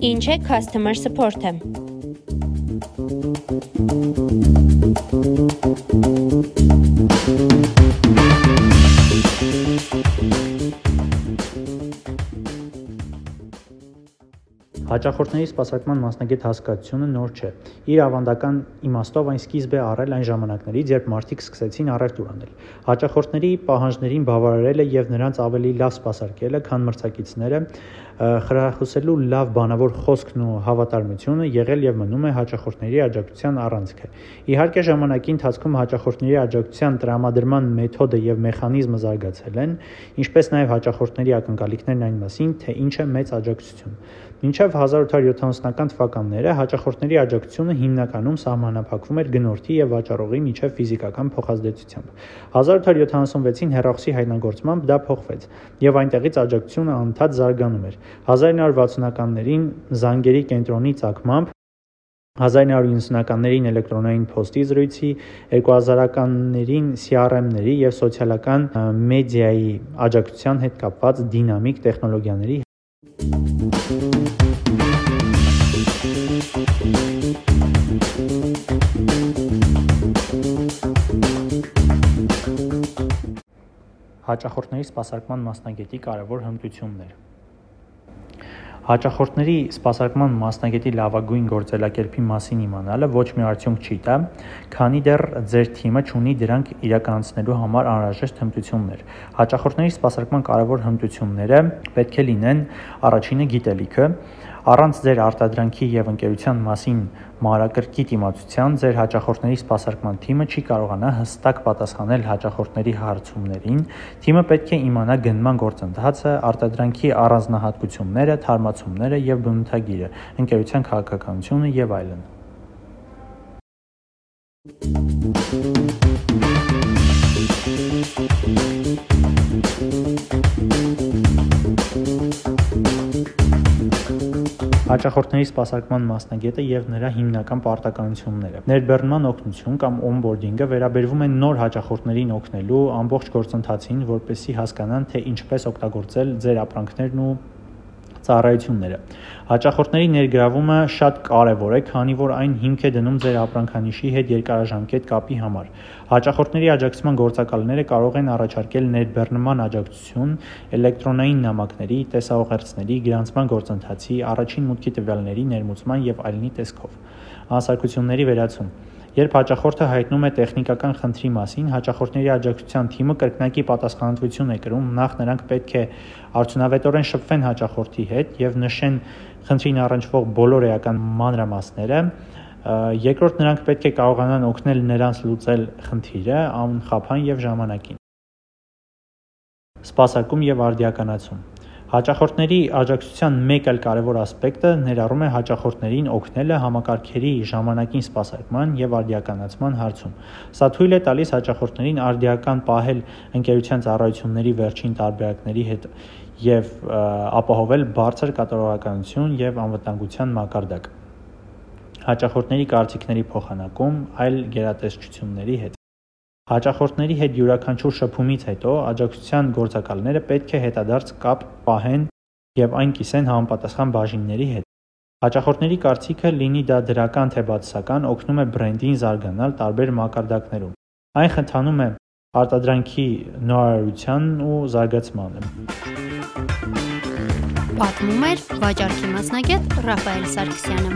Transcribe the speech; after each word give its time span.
Ինչ 0.00 0.28
է 0.32 0.36
customer 0.46 0.94
support-ը։ 0.96 1.52
Հաճախորդների 15.00 15.46
սպասարկման 15.48 16.00
մասնագետ 16.04 16.42
հասկացությունը 16.44 17.06
նոր 17.08 17.30
չէ։ 17.32 17.50
Իր 17.88 18.00
ավանդական 18.04 18.56
իմաստով 18.84 19.30
այն 19.32 19.38
սկիզբ 19.40 19.76
է 19.76 19.80
առել 19.80 20.14
այն 20.16 20.26
ժամանակներից, 20.28 20.90
երբ 20.92 21.06
մարդիկ 21.12 21.44
սկսեցին 21.46 21.88
առևտուր 21.94 22.28
անել։ 22.34 22.50
Հաճախորդների 22.90 23.50
պահանջներին 23.70 24.26
բավարարելը 24.28 24.86
եւ 25.00 25.14
նրանց 25.16 25.40
ավելի 25.40 25.72
լավ 25.80 25.94
սպասարկելը, 25.96 26.60
քան 26.68 26.84
մրցակիցները, 26.90 27.62
խրախուսելու 28.20 29.14
լավ 29.32 29.52
բանավոր 29.56 29.92
խոսքն 30.04 30.42
ու 30.44 30.56
հավատարմությունը 30.66 31.46
եղել 31.54 31.84
եւ 31.86 31.94
մնում 32.00 32.26
է 32.28 32.32
հաճախորդների 32.36 32.98
աջակցության 33.06 33.60
առանցքը։ 33.64 34.10
Իհարկե 34.52 34.84
ժամանակի 34.90 35.34
ընթացքում 35.34 35.78
հաճախորդների 35.80 36.36
աջակցության 36.44 36.98
տրամադրման 37.00 37.70
մեթոդը 37.80 38.20
եւ 38.28 38.42
մեխանիզմը 38.44 39.00
զարգացել 39.08 39.60
են, 39.64 39.76
ինչպես 40.20 40.52
նաեւ 40.52 40.74
հաճախորդների 40.76 41.36
ակնկալիքներն 41.40 42.04
այն 42.10 42.18
մասին, 42.20 42.52
թե 42.60 42.76
ինչ 42.84 42.94
է 43.00 43.08
մեծ 43.16 43.32
աջակցություն։ 43.40 43.96
Մինչև 44.40 44.72
1870-ական 44.72 45.90
թվականները 45.92 46.52
հաճախորդների 46.56 47.16
աջակցությունը 47.20 47.74
հիմնականում 47.76 48.36
սահմանափակվում 48.40 49.18
էր 49.20 49.28
գնորդի 49.34 49.74
եւ 49.76 49.90
վաճառողի 49.92 50.40
միջև 50.46 50.72
ֆիզիկական 50.78 51.32
փոխազդեցությամբ։ 51.34 52.22
1876-ին 52.60 53.74
հերոսի 53.76 54.14
հայտնագործմամբ 54.16 54.88
դա 54.88 54.98
փոխվեց 55.10 55.44
եւ 55.84 56.00
այնտեղից 56.00 56.40
աջակցությունը 56.40 56.96
անդադ 56.96 57.36
զարգանում 57.40 57.84
էր։ 57.90 58.00
1960-ականներին 58.30 59.64
զանգերի 60.02 60.42
կենտրոնի 60.52 60.92
ցակմամբ 61.04 61.56
1990-ականներին 62.40 63.66
էլեկտրոնային 63.70 64.22
փոստի 64.30 64.62
զրույցի, 64.70 65.10
2000-ականներին 65.52 66.86
CRM-ների 67.02 67.74
եւ 67.82 67.92
սոցիալական 67.98 68.66
մեդիայի 69.12 69.72
աջակցության 70.06 70.62
հետ 70.64 70.78
կապված 70.84 71.24
դինամիկ 71.34 71.82
տեխնոլոգիաների 71.86 72.58
Հաճախորդների 84.30 84.84
սպասարկման 84.86 85.40
մասնագետի 85.50 85.98
կարևոր 86.06 86.46
հմտություններ 86.46 87.12
Հաճախորդների 88.80 89.54
սպասարկման 89.74 90.36
մասնագետի 90.40 90.90
լավագույն 90.96 91.48
գործելակերպի 91.50 92.22
մասին 92.30 92.62
իմանալը 92.64 93.08
ոչ 93.12 93.24
մի 93.36 93.44
արդյունք 93.50 93.82
չի 93.84 93.96
տա, 94.06 94.14
քանի 94.72 95.02
դեռ 95.04 95.24
ձեր 95.52 95.70
թիմը 95.76 96.02
ունի 96.20 96.34
դրանք 96.40 96.70
իրականացնելու 96.88 97.58
համար 97.60 97.90
անհրաժեշտ 97.92 98.40
հմտություններ։ 98.40 99.04
Հաճախորդների 99.36 99.92
սպասարկման 99.94 100.46
կարևոր 100.48 100.84
հմտությունները 100.88 101.60
պետք 102.00 102.16
է 102.16 102.26
լինեն 102.30 102.64
առաջինը 103.10 103.48
գիտելիքը, 103.52 104.08
Առանց 104.60 104.98
ձեր 105.00 105.18
արտադրանքի 105.24 105.86
եւ 105.88 106.08
ընկերության 106.10 106.58
մասին 106.66 106.96
մանրակրկիտ 107.46 108.10
իմացության 108.12 108.74
ձեր 108.82 108.98
հաճախորդների 108.98 109.56
սպասարկման 109.56 110.18
թիմը 110.20 110.44
չի 110.52 110.62
կարողանա 110.68 111.12
հստակ 111.16 111.62
պատասխանել 111.64 112.26
հաճախորդների 112.28 112.92
հարցումներին։ 113.00 113.78
Թիմը 114.26 114.42
պետք 114.50 114.68
է 114.76 114.80
իմանա 114.90 115.16
գնման 115.24 115.60
գործընթացը, 115.64 116.34
արտադրանքի 116.50 117.08
առանձնահատկությունները, 117.24 118.36
թարմացումները 118.44 119.22
եւ 119.30 119.40
բնութագիրը, 119.48 120.12
ընկերության 120.44 120.84
քաղաքականությունը 120.90 121.72
եւ 121.80 121.96
այլն։ 122.00 122.20
Հաճախորդների 134.90 135.44
սպասարկման 135.46 136.06
մասնագետը 136.08 136.62
եւ 136.66 136.86
նրա 136.90 137.08
հիմնական 137.14 137.60
պարտականությունները։ 137.62 138.62
Ներբեռնման 138.66 139.28
օգնություն 139.28 139.76
կամ 139.84 140.00
օնբորդինգը 140.08 140.66
վերաբերվում 140.72 141.22
է 141.22 141.28
նոր 141.36 141.60
հաճախորդներին 141.60 142.32
օգնելու 142.34 142.80
ամբողջ 142.96 143.30
գործընթացին, 143.36 144.00
որպեսզի 144.10 144.56
հասկանան, 144.58 145.06
թե 145.14 145.22
ինչպես 145.30 145.68
օգտագործել 145.70 146.34
ձեր 146.42 146.60
ապրանքներն 146.64 147.22
ու 147.22 147.30
ծառայությունները։ 148.30 148.98
Հաճախորդների 149.50 150.08
ներգրավումը 150.14 150.74
շատ 150.94 151.16
կարևոր 151.26 151.72
է, 151.74 151.80
քանի 151.90 152.12
որ 152.20 152.32
այն 152.36 152.52
հիմք 152.60 152.82
է 152.86 152.90
դնում 152.96 153.16
ձեր 153.24 153.38
ապրանքանիշի 153.40 154.10
հետ 154.16 154.28
երկարաժամկետ 154.30 155.08
կապի 155.10 155.38
համար։ 155.40 155.72
Հաճախորդների 156.10 156.68
աջակցման 156.74 157.18
գործակալները 157.20 157.84
կարող 157.90 158.18
են 158.20 158.30
առաջարկել 158.34 158.86
ներբեռնման 158.94 159.64
աջակցություն 159.66 160.36
էլեկտրոնային 160.78 161.42
նամակների, 161.46 161.98
տեսաուղերձների, 162.14 163.00
գրանցման 163.10 163.50
գործընթացի, 163.54 164.20
առաջին 164.34 164.70
մուտքի 164.70 164.94
տվյալների 165.00 165.44
ներմուծման 165.50 166.06
եւ 166.10 166.24
այլնի 166.30 166.54
տեսքով։ 166.60 166.96
Հասարակությունների 167.50 168.30
վերացում 168.30 168.70
Երբ 169.10 169.32
հաճախորդը 169.34 169.86
հայտնում 169.90 170.24
է 170.26 170.28
տեխնիկական 170.36 170.92
խնդրի 171.00 171.28
մասին, 171.34 171.70
հաճախորդների 171.74 172.28
աջակցության 172.30 172.90
թիմը 172.94 173.14
կրկնակի 173.22 173.64
պատասխանատվություն 173.70 174.52
է 174.54 174.58
կրում, 174.66 174.86
նախ 175.00 175.16
նրանք 175.18 175.42
պետք 175.50 175.72
է 175.80 175.82
արդյունավետորեն 176.40 177.08
շփվեն 177.10 177.46
հաճախորդի 177.48 178.04
հետ 178.10 178.38
եւ 178.44 178.58
նշեն 178.62 179.00
խնդրին 179.50 179.80
առնչվող 179.90 180.30
բոլոր 180.38 180.66
էական 180.70 181.02
մանրամասները, 181.20 182.00
երկրորդ 183.10 183.40
նրանք 183.42 183.64
պետք 183.66 183.88
է 183.90 183.92
կարողանան 183.98 184.46
օգնել 184.50 184.84
նրանց 184.94 185.22
լուծել 185.26 185.64
խնդիրը 185.90 186.40
անխափան 186.60 187.24
եւ 187.34 187.42
ժամանակին։ 187.50 188.00
Սպասարկում 189.90 190.46
եւ 190.54 190.62
արդիականացում 190.70 191.42
Հաճախորդների 191.90 192.56
աջակցության 192.78 193.38
մեկ 193.50 193.68
այլ 193.70 193.78
կարևոր 193.82 194.18
ասպեկտը 194.20 194.70
ներառում 194.82 195.22
է 195.26 195.30
հաճախորդներին 195.34 196.10
օգնելը 196.16 196.58
համակարգերի 196.64 197.32
ժամանակին 197.50 198.04
սպասարկման 198.06 198.76
եւ 198.78 198.94
արդիականացման 198.98 199.74
հարցում։ 199.80 200.12
Սա 200.58 200.68
թույլ 200.76 200.94
է 200.94 201.00
տալիս 201.08 201.32
հաճախորդներին 201.34 201.98
արդիական 202.04 202.62
պահել 202.70 203.02
ընկերության 203.40 203.84
ծառայությունների 203.88 204.54
վերջին 204.62 204.94
տարբերակների 205.02 205.66
հետ 205.72 205.90
եւ 206.46 206.70
ապահովել 207.42 207.88
բարձր 207.98 208.34
կատարողականություն 208.38 209.34
եւ 209.42 209.60
անվտանգության 209.66 210.38
մակարդակ։ 210.38 210.88
Հաճախորդների 212.06 212.70
կարծիքների 212.76 213.28
փոխանակում 213.34 214.00
այլ 214.26 214.40
գերատեսչությունների 214.54 215.60
հետ 215.66 215.79
Հաճախորդների 216.50 217.14
հետ 217.18 217.36
յուրաքանչյուր 217.38 217.92
շփումից 217.94 218.44
հետո 218.48 218.70
աջակցության 218.90 219.50
գործակալները 219.54 220.20
պետք 220.30 220.54
է 220.58 220.60
հետադարձ 220.64 221.12
կապ 221.22 221.44
պահեն 221.66 222.06
եւ 222.58 222.72
այն 222.80 222.94
կիսեն 222.96 223.28
համապատասխան 223.30 223.92
բաժինների 223.96 224.48
հետ։ 224.54 224.64
Հաճախորդների 225.24 225.78
կարծիքը, 225.84 226.32
լինի 226.40 226.62
դա 226.70 226.78
դրական 226.90 227.30
թե 227.34 227.44
բացասական, 227.50 228.08
օգնում 228.10 228.40
է 228.42 228.46
բրենդին 228.56 228.96
զարգանալ 229.04 229.50
տարբեր 229.60 229.92
մակարդակներում։ 230.00 230.74
Այն 231.22 231.30
խթանում 231.36 231.78
է 231.86 231.88
արտադրանքի 232.40 233.06
նորարարությանն 233.50 234.42
ու 234.50 234.58
զարգացմանը։ 234.74 235.40
Պատմում 237.78 238.24
էր 238.30 238.38
վաճառքի 238.64 239.06
մասնագետ 239.14 239.62
Ռաֆայել 239.86 240.26
Սարգսյանը։ 240.34 240.90